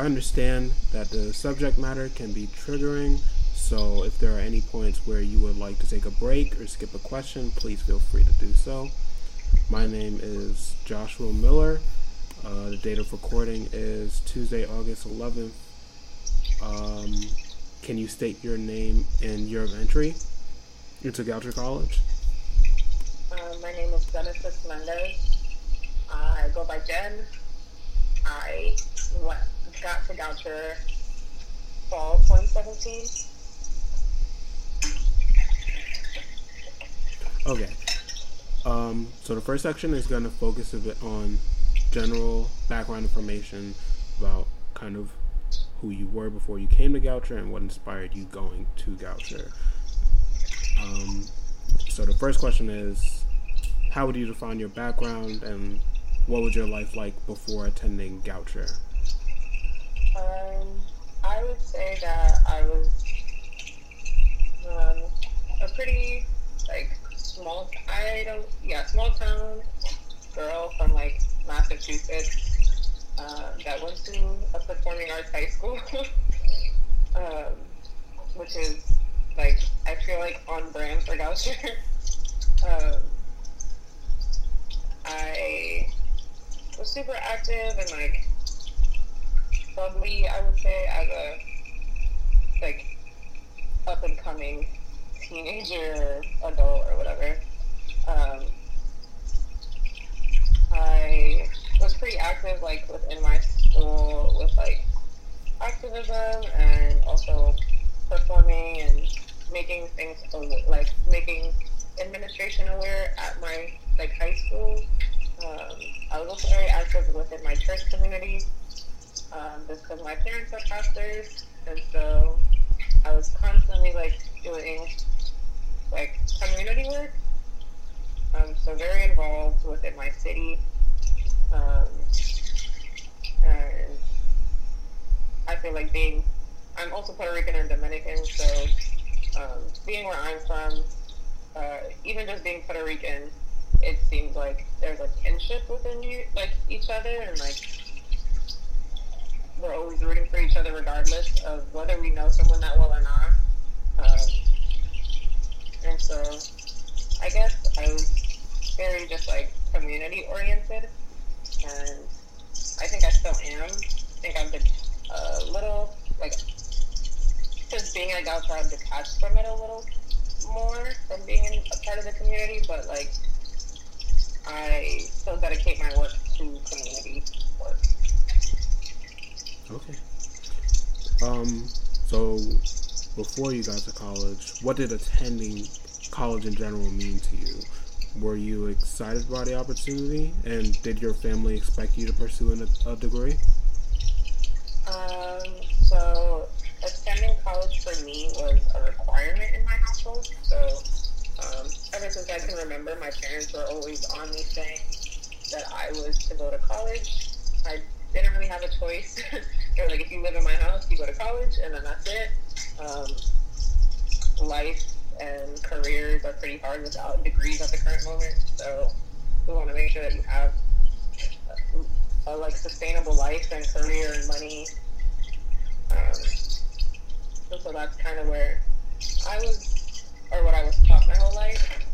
[0.00, 3.20] I understand that the subject matter can be triggering,
[3.52, 6.66] so if there are any points where you would like to take a break or
[6.66, 8.88] skip a question, please feel free to do so.
[9.68, 11.80] My name is Joshua Miller.
[12.42, 15.50] Uh, the date of recording is Tuesday, August 11th.
[16.62, 17.14] Um,
[17.82, 20.14] can you state your name and year of entry
[21.02, 22.00] into Goucher College?
[23.30, 25.36] Uh, my name is Genesis Mendez.
[26.10, 27.18] I go by Jen.
[28.24, 28.76] I
[29.22, 29.40] went,
[29.82, 30.76] got to Goucher
[31.88, 33.06] fall 2017.
[37.46, 37.70] Okay.
[38.64, 41.38] Um, so the first section is going to focus a bit on
[41.90, 43.74] general background information
[44.18, 45.10] about kind of
[45.80, 49.50] who you were before you came to Goucher and what inspired you going to Goucher.
[50.80, 51.24] Um,
[51.88, 53.24] so the first question is,
[53.90, 55.80] how would you define your background and
[56.26, 58.70] what was your life like before attending Goucher?
[61.60, 62.88] Would say that I was
[64.66, 65.02] um,
[65.62, 66.24] a pretty
[66.68, 67.68] like small.
[67.88, 68.46] I don't.
[68.62, 69.60] Yeah, small town
[70.34, 72.80] girl from like Massachusetts
[73.18, 75.78] um, that went to a performing arts high school,
[77.14, 77.52] um,
[78.34, 78.92] which is
[79.36, 81.56] like I feel like on brand for Goucher.
[82.66, 83.00] um,
[85.04, 85.88] I
[86.78, 88.24] was super active and like
[89.76, 91.49] bubbly, I would say, as a
[92.60, 92.98] like
[93.86, 94.66] up and coming
[95.20, 97.38] teenager, adult, or whatever.
[98.08, 98.44] Um,
[100.72, 101.48] I
[101.80, 104.84] was pretty active, like within my school, with like
[105.60, 107.54] activism and also
[108.08, 109.00] performing and
[109.52, 110.18] making things
[110.68, 111.52] like making
[112.00, 114.80] administration aware at my like high school.
[115.44, 115.76] Um,
[116.12, 118.42] I was also very active within my church community,
[119.32, 122.38] um, just because my parents are pastors, and so
[123.04, 124.88] I was constantly like doing
[125.92, 127.12] like community work.
[128.34, 130.58] Um, so very involved within my city,
[131.52, 131.88] um,
[133.44, 133.90] and
[135.48, 136.22] I feel like being
[136.78, 138.66] I'm also Puerto Rican and Dominican, so
[139.40, 140.82] um, being where I'm from,
[141.56, 143.24] uh, even just being Puerto Rican,
[143.82, 147.80] it seems like there's a kinship within you, like each other, and like
[149.60, 153.02] we're always rooting for each other regardless of whether we know someone that well or
[153.02, 153.30] not.
[153.98, 154.39] Um,
[155.84, 156.20] and so,
[157.22, 160.88] I guess I was very just like community oriented,
[161.64, 161.98] and
[162.80, 163.62] I think I still am.
[163.62, 164.62] I think I've been
[165.10, 166.34] a little like
[167.70, 169.84] just being Goucher, I've detached from it a little
[170.52, 173.12] more than being in a part of the community, but like
[174.46, 177.22] I still dedicate my work to community
[177.60, 177.78] work.
[179.70, 179.94] Okay.
[181.22, 181.68] Um,
[182.06, 182.38] so
[183.16, 185.66] before you got to college, what did attending
[186.10, 187.54] college in general mean to you?
[188.20, 192.90] Were you excited about the opportunity, and did your family expect you to pursue a,
[192.90, 193.36] a degree?
[194.88, 195.42] Um,
[195.82, 196.48] so
[196.82, 200.28] attending college for me was a requirement in my household.
[200.42, 200.56] So
[201.38, 204.80] um, ever since I can remember, my parents were always on me saying
[205.52, 207.28] that I was to go to college.
[207.66, 207.78] I
[208.12, 209.22] didn't really have a choice.
[209.32, 211.84] they were like, if you live in my house, you go to college, and then
[211.84, 212.30] that's it.
[212.80, 213.06] Um,
[214.46, 214.82] life
[215.20, 218.34] and careers are pretty hard without degrees at the current moment.
[218.56, 218.88] So
[219.46, 220.52] we want to make sure that you have
[222.26, 224.66] a, a like sustainable life and career and money.
[225.90, 226.14] Um,
[227.58, 228.60] so that's kind of where
[229.28, 231.86] I was, or what I was taught my whole life.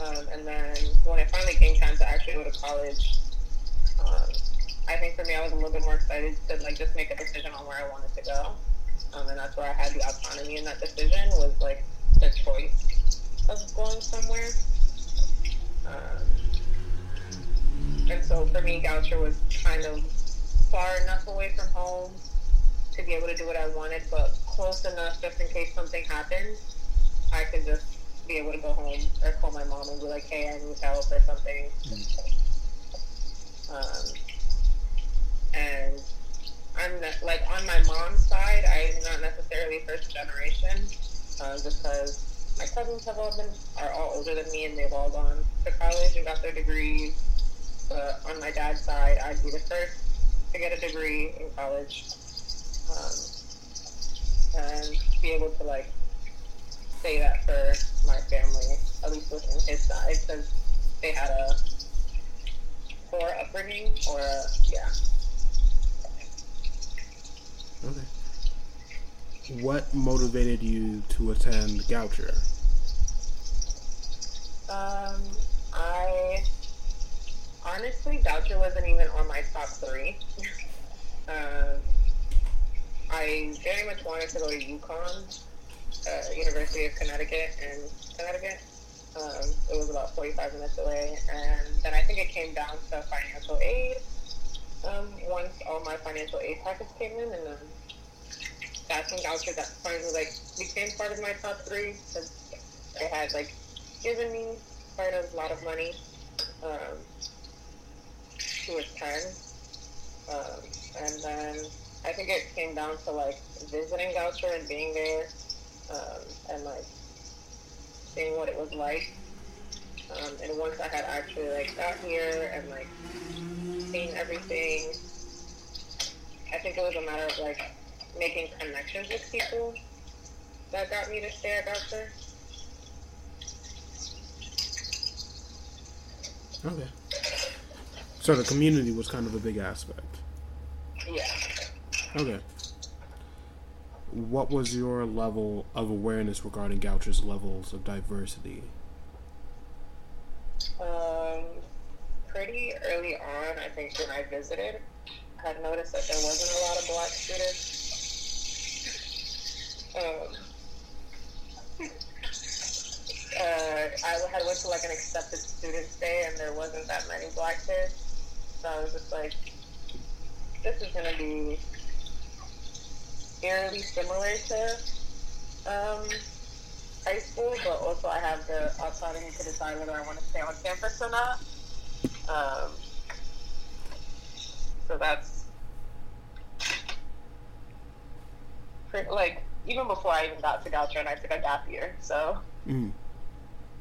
[0.00, 3.18] Um, and then when it finally came time to actually go to college,
[4.00, 4.30] um,
[4.88, 7.10] I think for me, I was a little bit more excited to like just make
[7.10, 8.54] a decision on where I wanted to go.
[9.12, 11.84] Um, and that's where I had the autonomy in that decision was like
[12.20, 12.86] the choice
[13.48, 14.50] of going somewhere.
[15.86, 16.22] Um,
[18.10, 20.02] and so for me, Goucher was kind of
[20.70, 22.12] far enough away from home
[22.92, 26.04] to be able to do what I wanted, but close enough just in case something
[26.04, 26.56] happened,
[27.32, 27.86] I could just
[28.28, 30.78] be able to go home or call my mom and be like, hey, I need
[30.78, 31.68] help or something.
[33.72, 34.04] Um,
[35.54, 36.00] and
[36.78, 40.86] I'm not, like on my mom's side, I'm not necessarily first generation,
[41.42, 45.10] uh, because my cousins have all been are all older than me and they've all
[45.10, 47.14] gone to college and got their degrees.
[47.88, 49.98] But on my dad's side, I'd be the first
[50.52, 52.04] to get a degree in college,
[52.90, 55.86] um, and be able to like
[57.02, 57.74] say that for
[58.06, 60.52] my family, at least within his side, because
[61.00, 61.54] they had a
[63.10, 64.88] poor upbringing or a, yeah.
[67.82, 69.62] Okay.
[69.62, 72.34] What motivated you to attend Goucher?
[74.68, 75.22] Um,
[75.72, 76.44] I
[77.64, 80.18] honestly Goucher wasn't even on my top three.
[81.28, 81.80] um,
[83.10, 85.40] I very much wanted to go to UConn,
[86.06, 87.82] uh, University of Connecticut and
[88.16, 88.60] Connecticut.
[89.16, 93.02] Um, it was about 45 minutes away, and then I think it came down to
[93.02, 93.96] financial aid.
[94.82, 97.58] Um, once all my financial aid package came in, and then
[98.88, 102.32] that's when Goucher that finally like became part of my top three because
[102.98, 103.54] they had like
[104.02, 104.56] given me
[104.96, 105.92] quite a lot of money.
[106.62, 106.96] Um,
[108.38, 109.20] she was 10.
[110.34, 110.60] Um,
[111.00, 111.64] and then
[112.04, 113.38] I think it came down to like
[113.70, 115.28] visiting Goucher and being there
[115.90, 116.84] um, and like
[118.14, 119.12] seeing what it was like.
[120.10, 122.88] Um, and once I had actually like got here and like
[123.80, 124.92] seen everything,
[126.52, 127.60] I think it was a matter of like
[128.18, 129.74] making connections with people
[130.72, 132.08] that got me to stay at Goucher.
[136.64, 136.88] Okay.
[138.20, 140.18] So the community was kind of a big aspect.
[141.10, 141.24] Yeah.
[142.16, 142.40] Okay.
[144.10, 148.62] What was your level of awareness regarding Goucher's levels of diversity?
[150.80, 151.44] Um,
[152.92, 154.80] early on, I think when I visited,
[155.42, 157.78] had noticed that there wasn't a lot of black students.
[159.96, 160.28] Um,
[163.40, 167.26] uh, I had went to like an accepted students day, and there wasn't that many
[167.34, 167.94] black kids.
[168.60, 169.34] So I was just like,
[170.62, 171.58] this is gonna be
[173.42, 174.76] eerily similar to
[175.66, 176.04] um,
[177.06, 180.40] high school, but also I have the autonomy to decide whether I want to stay
[180.40, 181.40] on campus or not.
[182.30, 182.70] Um,
[184.86, 185.44] so that's
[189.10, 191.94] like even before I even got to Goucher, I took a gap year.
[192.00, 192.92] So, Mm.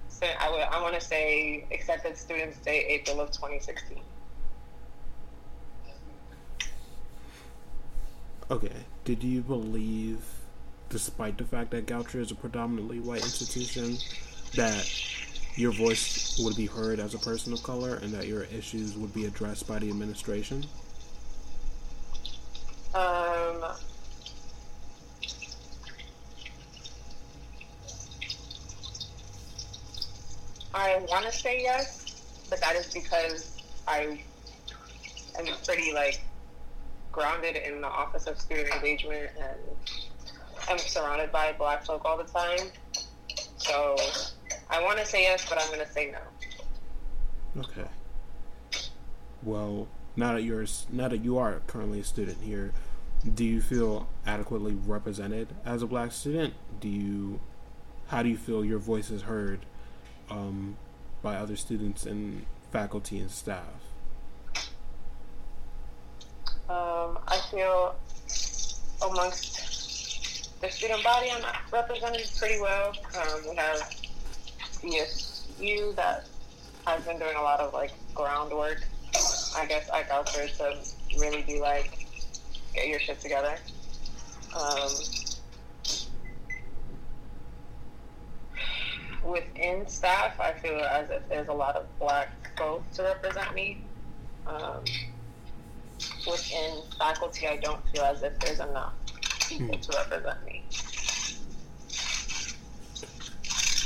[0.08, 4.00] so I would I want to say accepted students day April of 2016.
[8.52, 8.72] Okay.
[9.06, 10.20] Did you believe,
[10.90, 13.98] despite the fact that Goucher is a predominantly white institution,
[14.56, 14.86] that
[15.60, 19.14] your voice would be heard as a person of color and that your issues would
[19.14, 20.66] be addressed by the administration?
[22.94, 23.66] Um,
[30.74, 34.24] I want to say yes, but that is because I
[35.38, 36.22] am pretty like
[37.12, 39.60] grounded in the Office of Student Engagement and
[40.70, 42.72] I'm surrounded by black folk all the time.
[43.58, 43.98] So
[44.70, 47.62] I want to say yes, but I'm going to say no.
[47.62, 47.88] Okay.
[49.42, 52.74] Well, now that you're now that you are currently a student here,
[53.34, 56.54] do you feel adequately represented as a black student?
[56.80, 57.40] Do you
[58.08, 59.66] how do you feel your voice is heard
[60.30, 60.78] um,
[61.22, 63.64] by other students and faculty and staff?
[66.70, 67.96] Um, I feel
[69.02, 72.94] amongst the student body, I'm represented pretty well.
[73.18, 73.99] Um, we have
[74.82, 76.26] DSU that
[76.88, 78.82] I've been doing a lot of like groundwork.
[79.56, 82.08] I guess at Goucher to really be like,
[82.74, 83.56] get your shit together.
[84.56, 84.92] Um,
[89.24, 93.82] within staff, I feel as if there's a lot of black folks to represent me.
[94.48, 94.84] Um,
[96.26, 98.94] within faculty, I don't feel as if there's enough
[99.48, 100.64] people to represent me.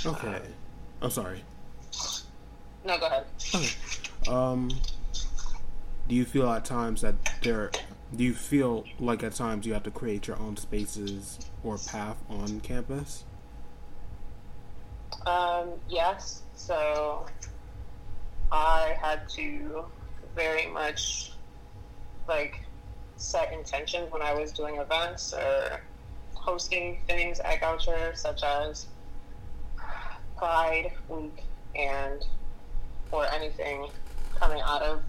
[0.05, 0.41] Okay.
[1.03, 1.43] I'm sorry.
[2.85, 3.25] No, go ahead.
[3.53, 3.69] Okay.
[4.27, 4.69] Um,
[6.07, 7.71] do you feel at times that there?
[8.15, 12.17] Do you feel like at times you have to create your own spaces or path
[12.29, 13.25] on campus?
[15.25, 16.43] Um, yes.
[16.55, 17.25] So
[18.51, 19.83] I had to
[20.35, 21.33] very much
[22.29, 22.61] like
[23.17, 25.81] set intentions when I was doing events or
[26.33, 28.87] hosting things at Goucher, such as
[30.37, 31.43] Pride Week
[31.75, 32.25] and
[33.11, 33.87] or anything
[34.35, 35.01] coming out of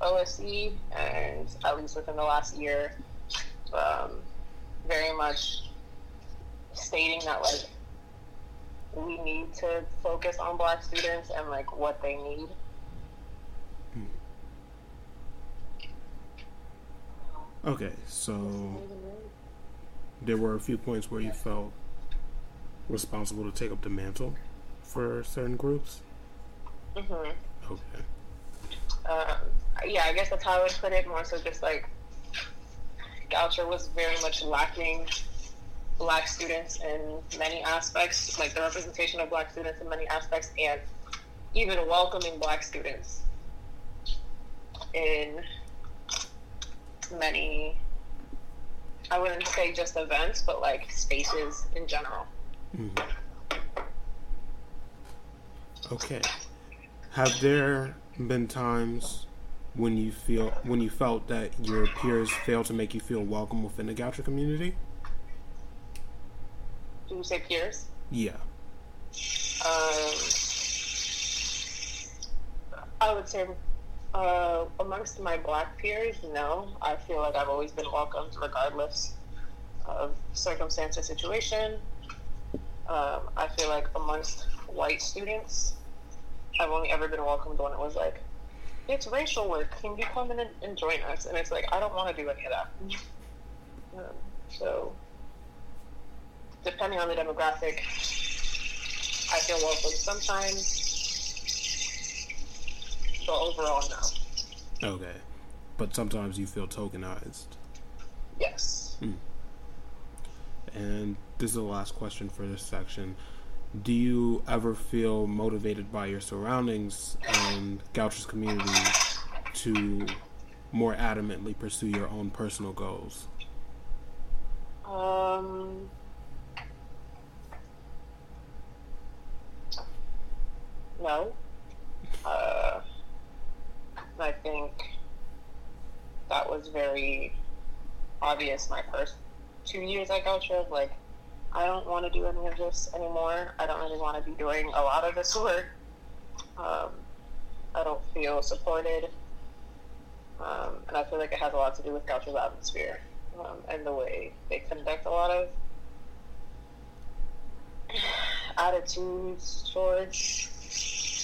[0.00, 2.92] OSC, and at least within the last year,
[3.72, 4.10] um,
[4.86, 5.62] very much
[6.72, 7.68] stating that like
[8.94, 12.48] we need to focus on black students and like what they need.
[17.64, 18.80] Okay, so
[20.22, 21.72] there were a few points where you felt
[22.88, 24.34] responsible to take up the mantle
[24.88, 26.00] for certain groups.
[26.96, 27.30] hmm
[27.70, 28.02] Okay.
[29.08, 29.36] Um,
[29.86, 31.06] yeah, I guess that's how I would put it.
[31.06, 31.88] More so, just like
[33.30, 35.06] Goucher was very much lacking
[35.98, 40.80] black students in many aspects, like the representation of black students in many aspects, and
[41.54, 43.22] even welcoming black students
[44.94, 45.42] in
[47.18, 47.76] many
[49.10, 52.26] I wouldn't say just events, but like spaces in general.
[52.76, 53.10] Mm-hmm.
[55.92, 56.20] Okay.
[57.10, 59.26] Have there been times
[59.74, 63.62] when you feel when you felt that your peers failed to make you feel welcome
[63.62, 64.74] within the Goucher community?
[67.08, 67.86] Do you say peers?
[68.10, 68.32] Yeah.
[69.64, 70.14] Um,
[73.00, 73.46] I would say
[74.14, 76.68] uh, amongst my black peers, no.
[76.82, 79.14] I feel like I've always been welcomed regardless
[79.86, 81.78] of circumstance or situation.
[82.88, 85.74] Um, I feel like amongst white students,
[86.60, 88.20] I've only ever been welcomed when it was like,
[88.88, 89.78] it's racial work.
[89.80, 91.26] Can you come in and, join us?
[91.26, 92.70] And it's like, I don't want to do any of that.
[93.96, 94.04] Um,
[94.48, 94.92] so,
[96.64, 97.80] depending on the demographic,
[99.30, 100.88] I feel welcome sometimes
[103.28, 104.88] but overall, no.
[104.94, 105.12] Okay.
[105.76, 107.46] But sometimes you feel tokenized.
[108.40, 108.96] Yes.
[109.00, 109.12] Hmm.
[110.74, 113.16] And this is the last question for this section.
[113.82, 118.72] Do you ever feel motivated by your surroundings and Goucher's community
[119.54, 120.06] to
[120.72, 123.28] more adamantly pursue your own personal goals?
[124.86, 125.90] Um,
[131.00, 131.32] no.
[132.24, 132.80] Uh,
[134.18, 134.72] I think
[136.30, 137.34] that was very
[138.22, 139.14] obvious my first
[139.66, 140.68] two years at Goucher.
[140.70, 140.92] Like,
[141.52, 143.54] I don't want to do any of this anymore.
[143.58, 145.66] I don't really want to be doing a lot of this work.
[146.56, 146.90] Um,
[147.74, 149.08] I don't feel supported.
[150.40, 153.00] Um, and I feel like it has a lot to do with Goucher's atmosphere
[153.40, 155.48] um, and the way they conduct a lot of
[158.56, 160.48] attitudes towards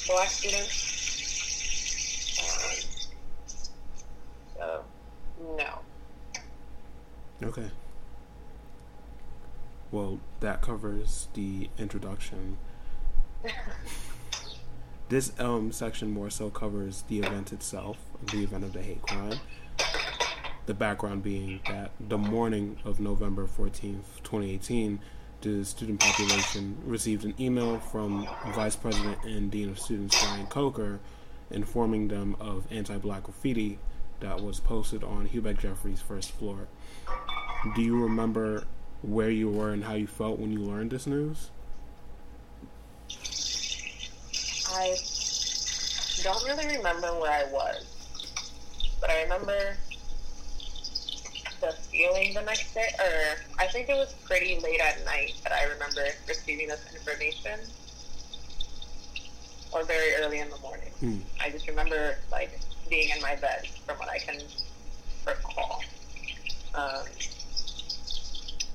[0.09, 0.91] black students.
[4.57, 4.85] So,
[5.57, 5.79] no.
[7.43, 7.71] Okay.
[9.95, 12.59] Well, that covers the introduction.
[15.09, 17.99] this um section more so covers the event itself,
[18.33, 19.39] the event of the hate crime.
[20.67, 24.99] The background being that the morning of November 14th, 2018,
[25.43, 30.99] the student population received an email from Vice President and Dean of Students Bryan Coker
[31.53, 33.79] informing them of anti black graffiti
[34.19, 36.67] that was posted on Heubeck Jeffrey's first floor.
[37.77, 38.67] Do you remember
[39.07, 41.51] where you were and how you felt when you learned this news?
[44.69, 44.97] I
[46.23, 47.87] don't really remember where I was,
[49.01, 49.77] but I remember
[51.61, 55.53] the feeling the next day, or I think it was pretty late at night that
[55.53, 57.61] I remember receiving this information,
[59.73, 60.91] or very early in the morning.
[61.01, 61.19] Hmm.
[61.41, 62.59] I just remember like
[62.89, 64.41] being in my bed from what I can
[65.27, 65.83] recall.
[66.75, 67.05] Um,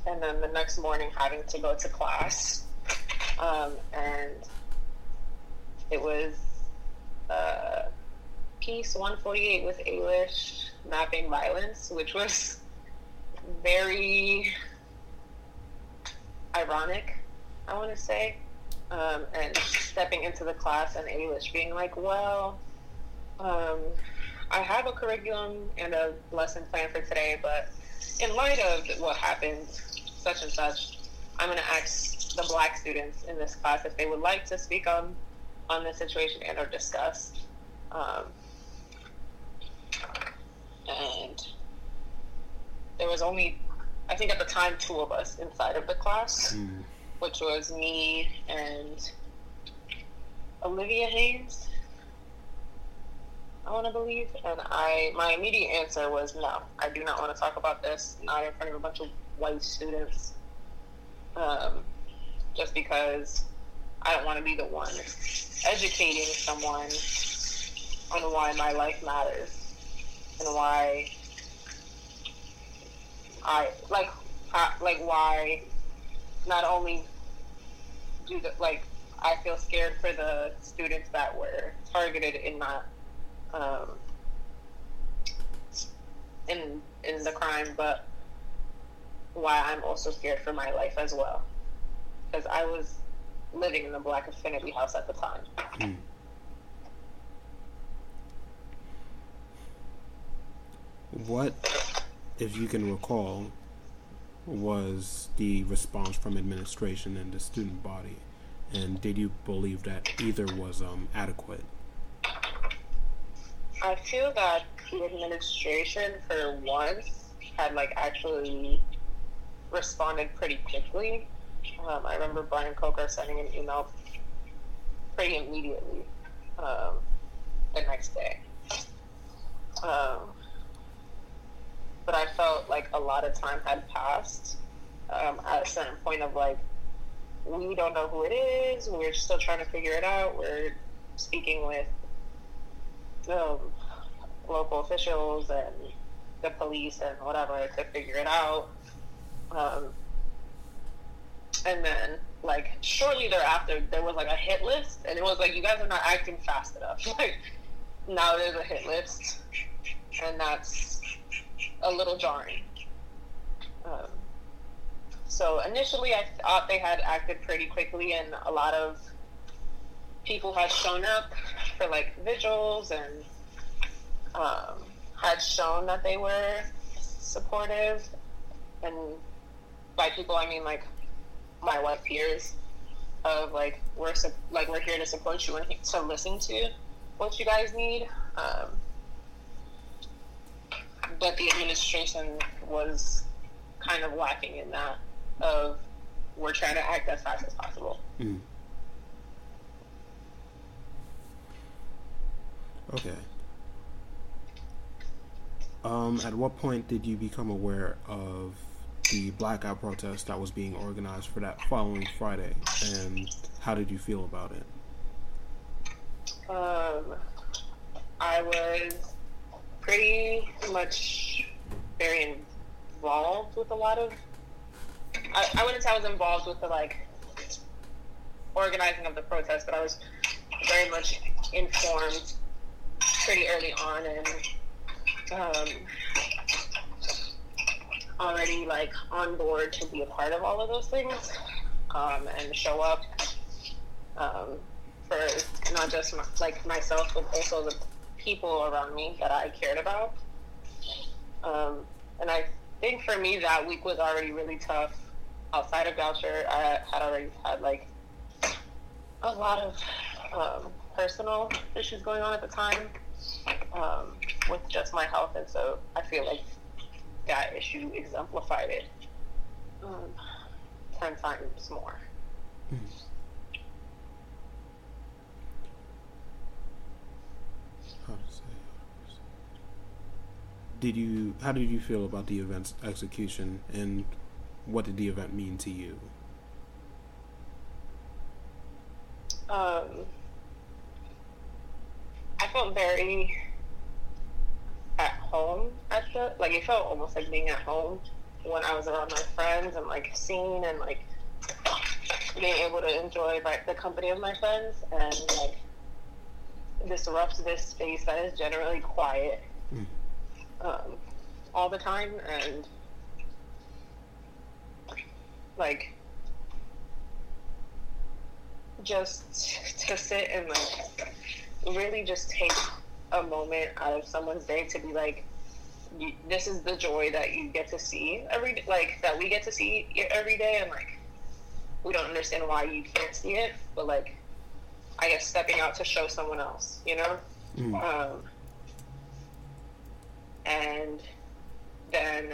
[0.08, 2.64] and then the next morning having to go to class.
[3.40, 4.32] Um, and
[5.92, 6.34] it was
[7.30, 7.84] uh,
[8.60, 12.60] piece 148 with Ailish mapping violence, which was
[13.64, 14.54] very
[16.56, 17.18] ironic,
[17.68, 18.38] I want to say.
[18.92, 22.60] Um, and stepping into the class and Ailish being like, well,
[23.40, 23.80] um,
[24.52, 27.70] I have a curriculum and a lesson plan for today, but
[28.20, 29.68] in light of what happened,
[30.20, 31.00] such and such,
[31.40, 34.58] I'm going to ask the black students in this class if they would like to
[34.58, 35.16] speak on
[35.70, 37.32] on the situation and or discuss.
[37.92, 38.26] Um,
[40.88, 41.48] and
[42.98, 43.60] there was only,
[44.10, 46.84] I think at the time, two of us inside of the class, mm.
[47.20, 49.12] which was me and
[50.64, 51.68] Olivia Haynes.
[53.66, 54.30] I want to believe.
[54.44, 56.64] And I, my immediate answer was no.
[56.80, 59.08] I do not want to talk about this, not in front of a bunch of
[59.40, 60.34] white students.
[61.36, 61.84] Um,
[62.56, 63.46] just because
[64.02, 64.92] I don't want to be the one
[65.66, 66.90] educating someone
[68.12, 69.74] on why my life matters
[70.40, 71.10] and why
[73.44, 74.10] I like
[74.82, 75.64] like why
[76.48, 77.06] not only
[78.28, 78.86] do the like
[79.22, 82.86] I feel scared for the students that were targeted in that
[83.54, 83.90] um,
[86.48, 88.08] in in the crime, but
[89.40, 91.42] why I'm also scared for my life as well,
[92.32, 92.96] because I was
[93.54, 95.42] living in the Black Affinity House at the time.
[95.80, 95.94] Hmm.
[101.26, 101.54] What
[102.40, 103.52] if you can recall,
[104.46, 108.16] was the response from administration and the student body?
[108.74, 111.64] And did you believe that either was um, adequate?
[113.82, 117.26] I feel that the administration, for once,
[117.58, 118.82] had like actually
[119.72, 121.28] responded pretty quickly.
[121.88, 123.90] Um, I remember Bryan Coker sending an email
[125.16, 126.06] pretty immediately
[126.58, 126.96] um,
[127.76, 128.40] the next day.
[129.84, 130.20] Um,
[132.06, 134.58] but I felt like a lot of time had passed
[135.10, 136.58] um, at a certain point of like,
[137.46, 138.90] we don't know who it is.
[138.90, 140.38] We're still trying to figure it out.
[140.38, 140.76] We're
[141.16, 141.88] speaking with
[143.30, 143.60] um,
[144.48, 145.74] local officials and
[146.42, 148.70] the police and whatever to figure it out.
[151.70, 155.56] And then, like, shortly thereafter, there was like a hit list, and it was like,
[155.56, 157.06] you guys are not acting fast enough.
[157.20, 157.38] like,
[158.08, 159.40] now there's a hit list,
[160.24, 161.00] and that's
[161.84, 162.64] a little jarring.
[163.86, 164.08] Um,
[165.28, 169.00] so initially, I thought they had acted pretty quickly, and a lot of
[170.26, 171.32] people had shown up
[171.78, 173.24] for like vigils and
[174.34, 174.84] um,
[175.16, 176.64] had shown that they were
[177.00, 178.08] supportive.
[178.82, 178.96] And
[179.96, 180.84] by people, I mean like
[181.62, 182.54] my white peers
[183.26, 186.70] of like we're su- like we're here to support you and to listen to
[187.18, 188.08] what you guys need.
[188.38, 188.70] Um,
[191.20, 192.38] but the administration
[192.68, 193.24] was
[193.80, 194.98] kind of lacking in that
[195.42, 195.78] of
[196.38, 198.00] we're trying to act as fast as possible.
[198.20, 198.40] Mm.
[202.94, 203.16] Okay.
[205.84, 208.54] Um, at what point did you become aware of
[209.12, 212.54] the blackout protest that was being organized for that following Friday,
[212.94, 214.64] and how did you feel about it?
[216.50, 217.16] Um,
[218.20, 218.94] I was
[219.82, 221.48] pretty much
[221.98, 222.38] very
[222.96, 224.14] involved with a lot of.
[225.34, 226.98] I, I wouldn't say I was involved with the like
[228.56, 230.00] organizing of the protest, but I was
[230.68, 231.22] very much
[231.54, 232.34] informed
[233.26, 234.28] pretty early on and
[235.32, 235.68] um,
[238.20, 241.32] already like on board to be a part of all of those things
[241.96, 243.02] um, and show up
[244.18, 244.58] um,
[245.08, 245.18] for
[245.74, 247.76] not just my, like myself, but also the
[248.18, 250.14] people around me that I cared about.
[251.44, 251.80] Um,
[252.20, 252.46] and I
[252.82, 254.96] think for me that week was already really tough.
[255.54, 257.88] Outside of Goucher, I had already had like
[259.24, 259.84] a lot of
[260.34, 262.90] um, personal issues going on at the time
[263.74, 264.14] um,
[264.50, 266.44] with just my health, and so I feel like
[267.30, 268.86] that issue exemplified it
[269.84, 270.12] um,
[271.00, 271.96] ten times more.
[278.08, 278.42] How to say?
[280.80, 281.36] Did you?
[281.42, 284.06] How did you feel about the event's execution, and
[284.66, 286.00] what did the event mean to you?
[289.50, 290.06] Um,
[292.40, 293.38] I felt very
[295.00, 298.00] at home at the like it felt almost like being at home
[298.44, 301.00] when I was around my friends and like seeing and like
[302.40, 305.56] being able to enjoy like the company of my friends and like
[306.88, 309.86] disrupt this space that is generally quiet Mm.
[310.62, 310.96] um,
[311.54, 312.68] all the time and
[315.60, 315.94] like
[318.82, 321.14] just to sit and like
[321.68, 322.52] really just take
[323.12, 325.24] a moment out of someone's day to be like
[326.28, 329.52] this is the joy that you get to see every like that we get to
[329.52, 330.98] see every day and like
[331.84, 334.16] we don't understand why you can't see it but like
[335.00, 337.18] i guess stepping out to show someone else you know
[337.58, 337.74] Mm.
[337.84, 338.24] um,
[340.46, 341.00] and
[341.92, 342.34] then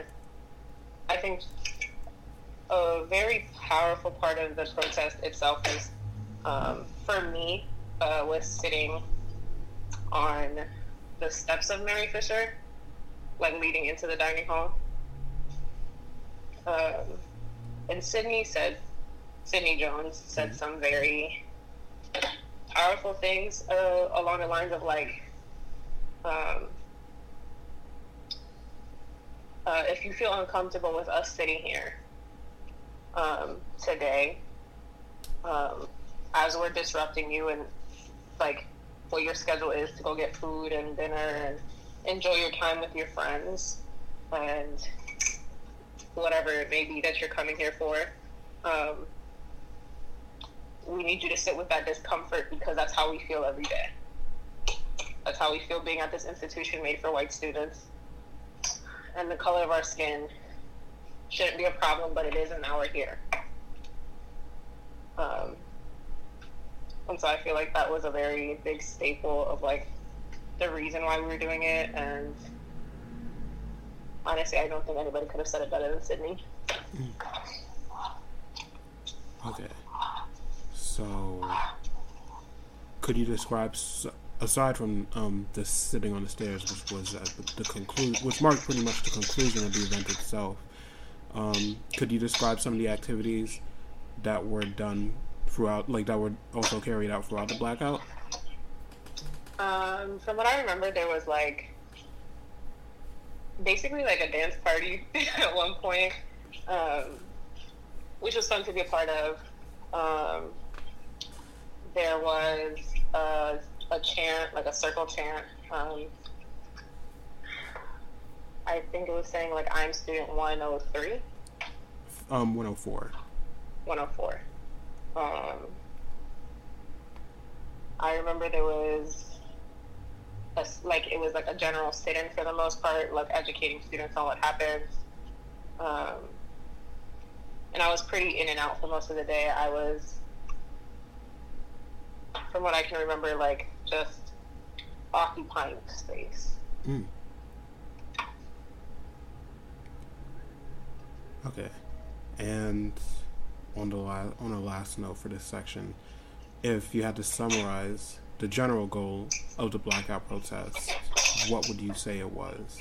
[1.10, 1.42] I think
[2.70, 5.90] a very powerful part of the protest itself is,
[6.44, 7.66] um, for me,
[8.02, 9.02] uh, was sitting
[10.12, 10.60] on
[11.20, 12.54] the steps of Mary Fisher,
[13.40, 14.78] like leading into the dining hall.
[16.68, 17.04] Um,
[17.90, 18.78] and Sydney said,
[19.44, 21.44] Sydney Jones said some very
[22.70, 25.22] powerful things uh, along the lines of like,
[26.24, 26.64] um,
[29.66, 31.96] uh, if you feel uncomfortable with us sitting here
[33.14, 34.38] um, today,
[35.44, 35.88] um,
[36.34, 37.62] as we're disrupting you and
[38.40, 38.66] like
[39.10, 41.58] what your schedule is to go get food and dinner and
[42.08, 43.78] enjoy your time with your friends
[44.32, 44.88] and
[46.14, 47.98] whatever it may be that you're coming here for.
[48.64, 49.06] Um,
[50.88, 53.90] we need you to sit with that discomfort because that's how we feel every day.
[55.26, 57.86] That's how we feel being at this institution made for white students.
[59.18, 60.28] and the color of our skin
[61.30, 63.18] shouldn't be a problem, but it is, and now we're here.
[65.18, 65.56] Um,
[67.08, 69.88] and so I feel like that was a very big staple of like
[70.60, 71.90] the reason why we were doing it.
[71.94, 72.34] And
[74.26, 76.44] honestly, I don't think anybody could have said it better than Sydney.
[79.46, 79.68] Okay.
[80.74, 81.48] So,
[83.02, 83.76] could you describe,
[84.40, 88.62] aside from um, the sitting on the stairs, which was the, the conclusion, which marked
[88.62, 90.58] pretty much the conclusion of the event itself,
[91.34, 93.60] um, could you describe some of the activities
[94.24, 95.14] that were done
[95.48, 98.02] throughout, like that were also carried out throughout the blackout?
[99.58, 101.70] Um, from what I remember, there was like
[103.64, 105.06] basically like a dance party
[105.38, 106.14] at one point,
[106.68, 107.20] um,
[108.20, 109.40] which was fun to be a part of.
[109.94, 110.50] Um,
[111.94, 112.78] there was
[113.14, 113.60] a,
[113.92, 115.46] a, chant, like a circle chant.
[115.72, 116.06] Um,
[118.68, 121.14] I think it was saying like I'm student 103.
[122.30, 123.12] Um, 104.
[123.86, 124.42] 104.
[125.16, 125.68] Um,
[128.00, 129.35] I remember there was
[130.58, 134.16] a, like it was like a general sit-in for the most part, like educating students
[134.16, 134.90] on what happens.
[135.80, 136.16] Um,
[137.74, 139.50] and I was pretty in and out for most of the day.
[139.50, 140.16] I was,
[142.52, 144.32] from what I can remember, like just
[145.14, 146.54] occupying space.
[146.88, 147.06] Mm.
[151.46, 151.70] Okay,
[152.40, 152.94] and
[153.76, 155.94] on the la- on the last note for this section,
[156.64, 160.92] if you had to summarize the general goal of the blackout protest,
[161.50, 162.80] what would you say it was?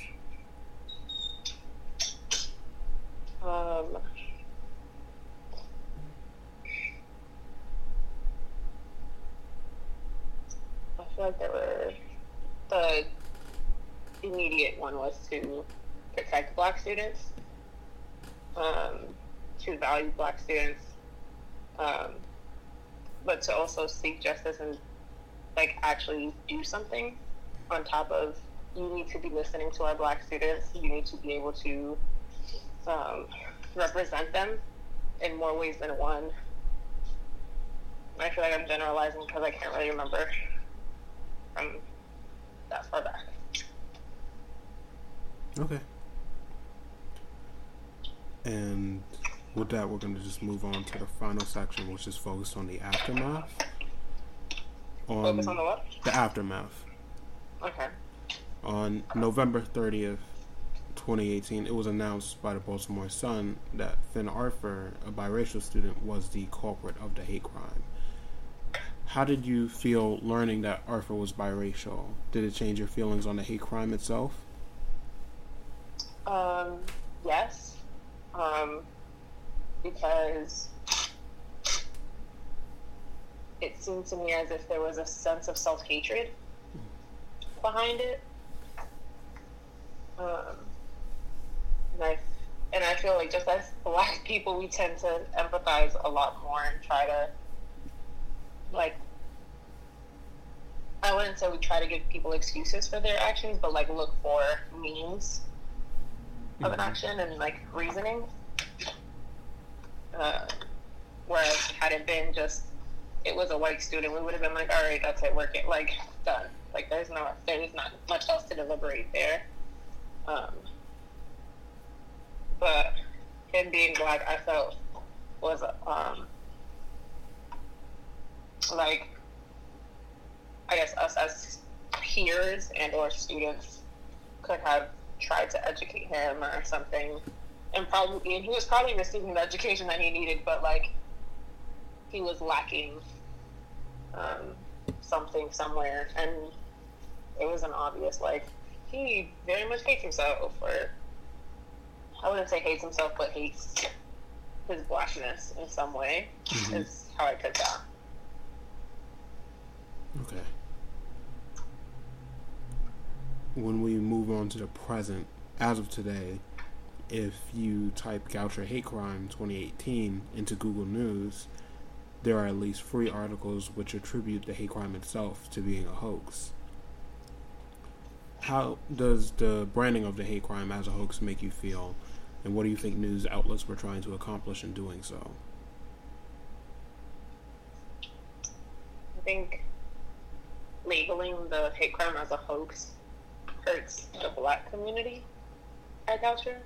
[3.43, 3.99] Um,
[10.99, 11.93] I feel like there were
[12.71, 13.05] the
[14.23, 15.65] immediate one was to
[16.17, 17.33] protect black students,
[18.57, 19.01] um,
[19.61, 20.83] to value black students,
[21.79, 22.15] um,
[23.25, 24.79] but to also seek justice and
[25.57, 27.17] like actually do something
[27.71, 28.37] on top of
[28.77, 30.69] you need to be listening to our black students.
[30.75, 31.97] You need to be able to
[32.87, 33.27] um,
[33.75, 34.59] represent them
[35.23, 36.31] in more ways than one.
[38.19, 40.29] I feel like i'm generalizing because i can't really remember
[41.53, 41.79] from
[42.71, 43.25] that far back.
[45.59, 45.81] Okay.
[48.45, 49.03] And
[49.55, 52.57] with that we're going to just move on to the final section which is focused
[52.57, 53.53] on the aftermath
[55.09, 55.85] on, Focus on the what?
[56.05, 56.85] The aftermath.
[57.63, 57.89] Okay.
[58.63, 60.19] On November 30th,
[60.97, 66.29] 2018, it was announced by the Baltimore Sun that Finn Arthur, a biracial student, was
[66.29, 67.83] the culprit of the hate crime.
[69.07, 72.07] How did you feel learning that Arthur was biracial?
[72.33, 74.35] Did it change your feelings on the hate crime itself?
[76.27, 76.79] Um,
[77.25, 77.77] yes.
[78.35, 78.81] Um,
[79.83, 80.69] because
[83.65, 86.29] it seemed to me as if there was a sense of self hatred
[87.63, 88.21] behind it.
[90.19, 90.57] Um,
[91.95, 92.19] and I
[92.73, 96.63] and I feel like just as black people, we tend to empathize a lot more
[96.63, 97.31] and try to
[98.73, 98.97] like.
[101.03, 104.15] I wouldn't say we try to give people excuses for their actions, but like look
[104.23, 104.43] for
[104.81, 105.43] means
[106.61, 106.81] of an mm-hmm.
[106.81, 108.25] action and like reasoning.
[110.19, 110.47] Uh,
[111.27, 112.63] whereas had it been just
[113.25, 115.57] it was a white student, we would have been like, all right, that's it, work
[115.57, 115.93] it, like
[116.25, 116.47] done.
[116.75, 119.43] Like there's not there's not much else to deliberate there.
[120.27, 120.55] Um,
[122.59, 122.95] but
[123.53, 124.77] him being black, I felt
[125.41, 126.27] was um,
[128.75, 129.09] like
[130.69, 131.59] I guess us as
[131.93, 133.81] peers and or students
[134.43, 134.89] could have
[135.21, 137.21] tried to educate him or something,
[137.73, 140.91] and probably and he was probably receiving the education that he needed, but like
[142.11, 143.01] he was lacking
[144.17, 144.55] um,
[145.01, 146.31] something somewhere, and
[147.41, 148.47] it was an obvious like
[148.91, 150.91] he very much hates himself, or
[152.23, 153.75] I wouldn't say hates himself, but hates
[154.69, 156.29] his blackness in some way.
[156.47, 156.77] Mm-hmm.
[156.77, 157.81] Is how I put that.
[160.23, 160.43] Okay.
[163.55, 165.27] When we move on to the present,
[165.61, 166.39] as of today,
[167.11, 171.47] if you type Goucher Hate Crime 2018 into Google News,
[172.25, 175.91] there are at least three articles which attribute the hate crime itself to being a
[175.91, 176.53] hoax.
[178.41, 181.95] How does the branding of the hate crime as a hoax make you feel,
[182.43, 185.31] and what do you think news outlets were trying to accomplish in doing so?
[188.03, 189.63] I think
[190.87, 192.93] labeling the hate crime as a hoax
[193.67, 195.25] hurts the black community
[196.09, 196.59] at Goucher,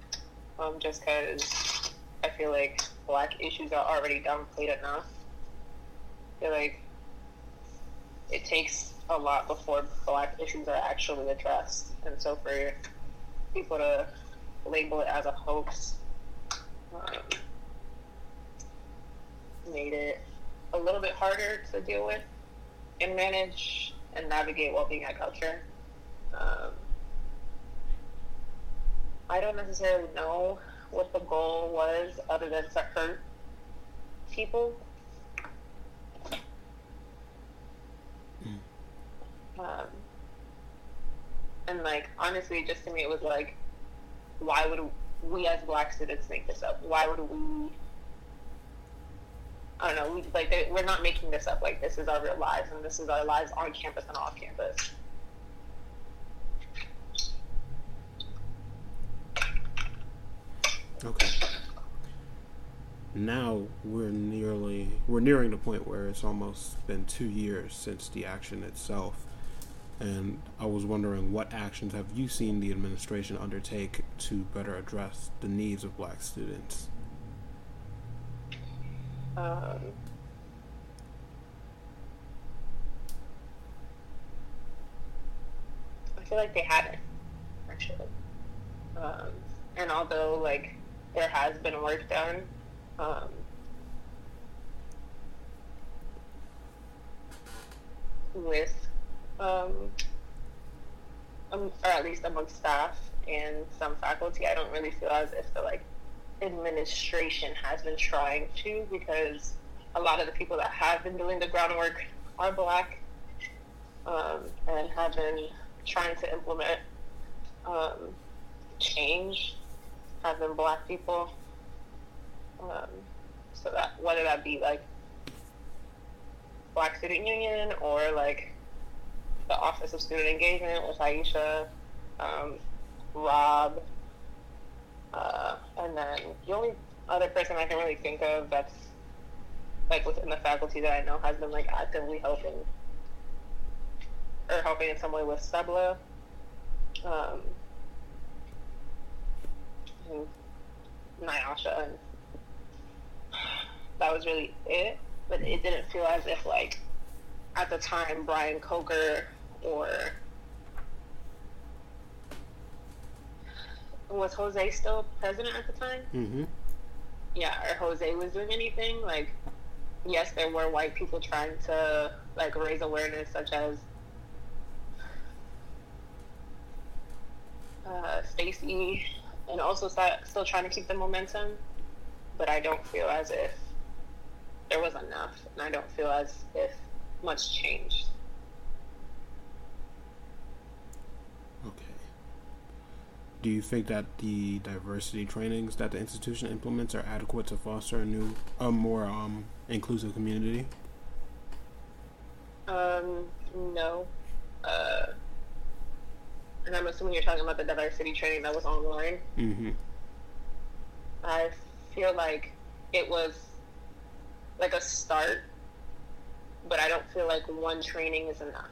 [0.59, 1.92] um, just because
[2.23, 5.07] I feel like black issues are already downplayed enough.
[6.40, 6.81] Feel like
[8.31, 12.72] it takes a lot before black issues are actually addressed, and so for
[13.55, 14.07] people to
[14.66, 15.94] label it as a hoax
[16.94, 17.40] um,
[19.72, 20.20] made it
[20.72, 22.22] a little bit harder to deal with
[23.01, 25.59] and manage and navigate while being at Goucher.
[26.35, 26.72] Um,
[29.31, 30.59] I don't necessarily know
[30.90, 33.20] what the goal was other than to hurt
[34.31, 34.74] people.
[39.59, 39.87] Um,
[41.68, 43.54] and like honestly, just to me, it was like,
[44.40, 44.81] why would
[45.22, 46.83] we as black students make this up?
[46.83, 47.70] Why would we?
[49.81, 50.14] I don't know.
[50.14, 51.62] We, like they, we're not making this up.
[51.62, 54.35] Like this is our real lives, and this is our lives on campus and off
[54.37, 54.90] campus.
[61.04, 61.28] Okay.
[63.14, 68.24] Now we're nearly we're nearing the point where it's almost been two years since the
[68.26, 69.24] action itself,
[70.01, 75.31] and I was wondering what actions have you seen the administration undertake to better address
[75.41, 76.89] the needs of Black students?
[79.37, 79.79] Um,
[86.17, 86.99] I feel like they haven't
[87.71, 88.07] actually,
[88.97, 89.31] um,
[89.77, 90.75] and although like
[91.15, 92.43] there has been work done.
[92.99, 93.29] Um,
[98.35, 98.78] with,
[99.40, 99.90] um,
[101.53, 105.53] um, or at least among staff and some faculty, I don't really feel as if
[105.55, 105.83] the like
[106.42, 109.55] administration has been trying to because
[109.94, 112.05] a lot of the people that have been doing the groundwork
[112.38, 112.98] are black
[114.07, 115.48] um, and have been
[115.85, 116.81] trying to implement
[117.66, 118.14] um,
[118.79, 119.57] change
[120.22, 121.33] have been black people.
[122.61, 122.88] Um,
[123.53, 124.83] so that whether that be like
[126.74, 128.53] Black Student Union or like
[129.49, 131.67] the Office of Student Engagement with Aisha,
[132.21, 132.55] um,
[133.15, 133.83] Rob,
[135.15, 136.73] uh, and then the only
[137.09, 138.75] other person I can really think of that's
[139.91, 142.53] like within the faculty that I know has been like actively helping
[144.51, 145.97] or helping in some way with Subla.
[147.05, 147.41] Um,
[150.11, 150.27] and
[151.23, 151.99] Nyasha, and
[153.99, 154.99] that was really it.
[155.29, 156.79] But it didn't feel as if like
[157.57, 159.25] at the time Bryan Coker
[159.62, 159.88] or
[164.09, 166.01] was Jose still president at the time?
[166.14, 166.44] Mm-hmm.
[167.35, 169.31] Yeah, or Jose was doing anything like.
[170.07, 173.79] Yes, there were white people trying to like raise awareness, such as
[177.85, 179.05] uh, Stacy
[179.51, 181.53] and also still trying to keep the momentum.
[182.37, 183.51] But I don't feel as if
[184.71, 186.71] there was enough, and I don't feel as if
[187.23, 188.07] much changed.
[191.66, 191.85] Okay.
[193.40, 198.01] Do you think that the diversity trainings that the institution implements are adequate to foster
[198.01, 200.66] a new, a more um, inclusive community?
[202.66, 204.07] Um, no.
[204.64, 205.07] Uh,
[206.66, 209.18] and I'm assuming you're talking about the diversity training that was online.
[209.38, 209.70] Mm-hmm.
[211.24, 211.51] I
[211.94, 212.53] feel like
[212.92, 213.46] it was
[214.59, 215.42] like a start,
[216.68, 218.66] but I don't feel like one training is enough.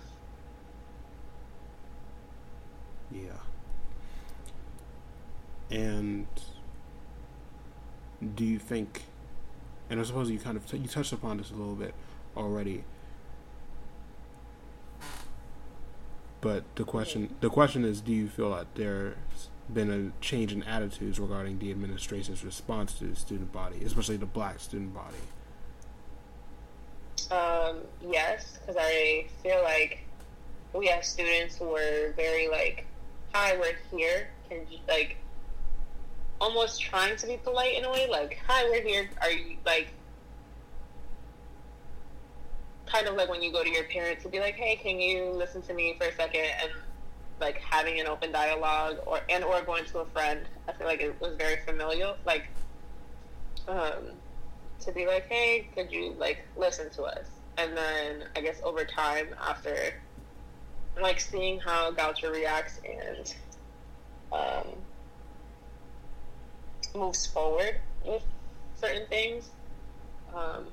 [3.13, 3.36] Yeah.
[5.71, 6.27] And
[8.35, 9.05] do you think?
[9.91, 11.95] And I suppose you kind of t- you touched upon this a little bit
[12.37, 12.85] already.
[16.41, 19.17] But the question the question is, do you feel that there's
[19.73, 24.27] been a change in attitudes regarding the administration's response to the student body, especially the
[24.27, 25.17] black student body?
[27.31, 30.05] Um, yes, because I feel like
[30.73, 32.87] we have students who are very like,
[33.35, 35.17] "Hi, we're here," and like
[36.41, 39.09] almost trying to be polite in a way, like, "Hi, we're here.
[39.23, 39.93] Are you like?"
[42.87, 45.31] Kind of like when you go to your parents to be like, "Hey, can you
[45.31, 46.47] listen to me for a second?
[46.63, 46.71] and
[47.41, 50.41] like having an open dialogue, or and or going to a friend.
[50.69, 52.49] I feel like it was very familial, like
[53.69, 54.13] um,
[54.81, 58.85] to be like, "Hey, could you like listen to us?" And then I guess over
[58.85, 59.95] time, after
[61.01, 63.35] like seeing how Goucher reacts and
[64.33, 64.67] um,
[66.97, 68.23] moves forward with
[68.75, 69.51] certain things.
[70.35, 70.67] Um,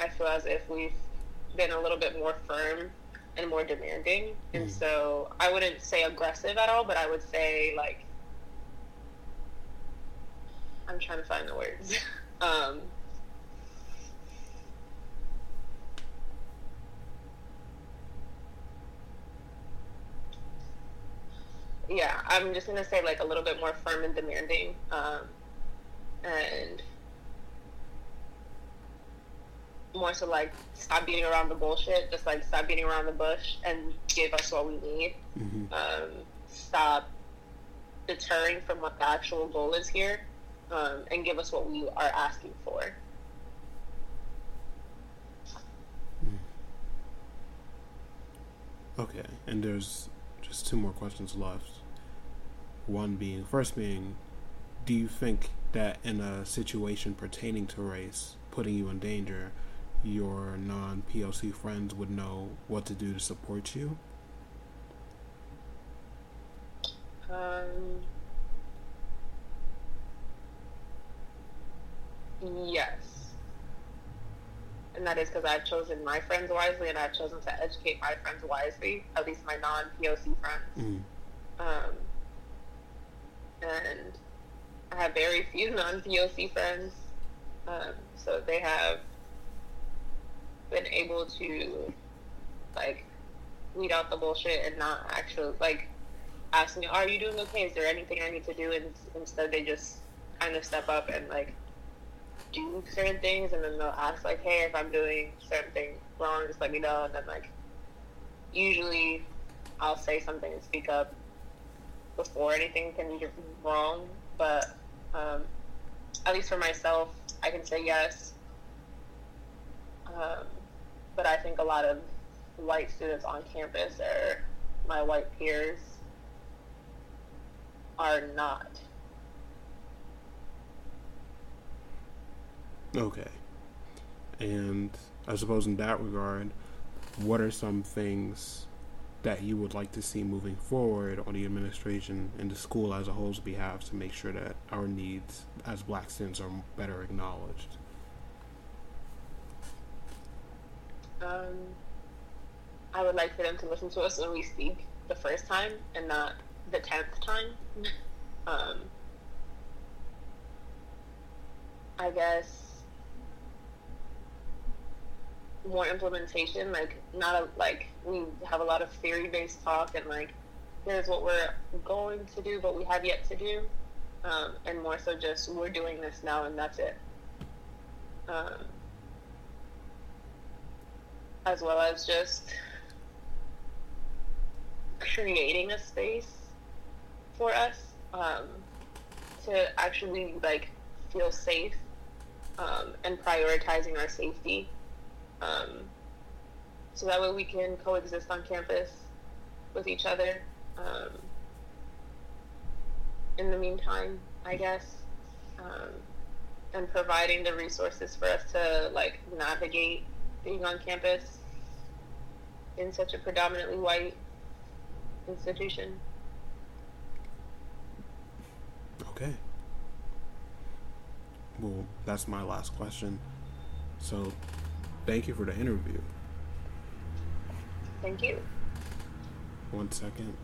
[0.00, 0.92] I feel as if we've
[1.56, 2.90] been a little bit more firm
[3.36, 4.34] and more demanding.
[4.54, 4.78] And mm-hmm.
[4.78, 8.04] so I wouldn't say aggressive at all, but I would say like
[10.88, 11.94] I'm trying to find the words.
[12.40, 12.80] um,
[21.92, 25.20] yeah, I'm just gonna say like a little bit more firm and demanding, um,
[26.24, 26.82] and
[29.94, 33.56] more so like stop beating around the bullshit, just like stop beating around the bush
[33.64, 35.14] and give us what we need.
[35.38, 35.72] Mm-hmm.
[35.72, 36.10] Um,
[36.48, 37.08] stop
[38.06, 40.20] deterring from what the actual goal is here,
[40.70, 42.94] um, and give us what we are asking for.
[48.98, 50.10] Okay, and there's
[50.42, 51.81] just two more questions left.
[52.86, 54.16] One being, first being,
[54.84, 59.52] do you think that in a situation pertaining to race, putting you in danger,
[60.04, 63.96] your non POC friends would know what to do to support you?
[67.30, 68.00] Um,
[72.66, 73.30] yes.
[74.94, 78.14] And that is because I've chosen my friends wisely and I've chosen to educate my
[78.22, 80.62] friends wisely, at least my non POC friends.
[80.78, 81.00] Mm.
[81.58, 81.94] Um,
[83.62, 84.12] and
[84.90, 86.92] I have very few non POC friends.
[87.66, 88.98] Um, so they have
[90.70, 91.92] been able to,
[92.74, 93.04] like,
[93.74, 95.88] weed out the bullshit and not actually, like,
[96.52, 97.62] ask me, Are you doing okay?
[97.62, 98.72] Is there anything I need to do?
[98.72, 99.98] And instead, they just
[100.40, 101.54] kind of step up and, like,
[102.52, 103.52] do certain things.
[103.52, 106.80] And then they'll ask, like, Hey, if I'm doing certain things wrong, just let me
[106.80, 107.04] know.
[107.04, 107.48] And then, like,
[108.52, 109.24] usually
[109.80, 111.14] I'll say something and speak up
[112.16, 113.26] before anything can be
[113.64, 114.08] wrong.
[114.38, 114.76] But
[115.14, 115.42] um,
[116.26, 117.08] at least for myself,
[117.42, 118.32] I can say yes.
[120.06, 120.46] Um,
[121.16, 121.98] but I think a lot of
[122.56, 124.42] white students on campus or
[124.88, 125.78] my white peers
[127.98, 128.66] are not.
[132.96, 133.28] Okay.
[134.38, 134.90] And
[135.26, 136.50] I suppose in that regard,
[137.18, 138.66] what are some things
[139.22, 143.06] that you would like to see moving forward on the administration and the school as
[143.06, 147.76] a whole's behalf to make sure that our needs as black students are better acknowledged?
[151.20, 151.56] Um,
[152.92, 155.72] I would like for them to listen to us when we speak the first time
[155.94, 156.32] and not
[156.72, 157.52] the tenth time.
[158.46, 158.80] um,
[161.98, 162.71] I guess
[165.68, 170.06] more implementation, like not a, like we have a lot of theory based talk and
[170.06, 170.30] like
[170.84, 173.62] here's what we're going to do, but we have yet to do,
[174.24, 176.96] um, and more so just we're doing this now and that's it.
[178.28, 178.64] Um,
[181.46, 182.54] as well as just
[185.00, 186.30] creating a space
[187.36, 187.76] for us
[188.14, 188.46] um,
[189.44, 190.70] to actually like
[191.12, 191.74] feel safe
[192.58, 194.68] um, and prioritizing our safety
[195.42, 195.80] um,
[196.94, 198.90] so that way we can coexist on campus
[199.74, 200.42] with each other
[200.78, 201.10] um,
[203.38, 204.96] in the meantime i guess
[205.58, 205.90] um,
[206.74, 210.04] and providing the resources for us to like navigate
[210.44, 211.38] being on campus
[212.78, 214.14] in such a predominantly white
[215.28, 215.98] institution.
[219.10, 219.32] Okay.
[221.60, 223.18] Well, that's my last question.
[224.00, 224.32] So,
[225.06, 225.98] thank you for the interview.
[228.02, 228.38] Thank you.
[229.70, 230.36] One second.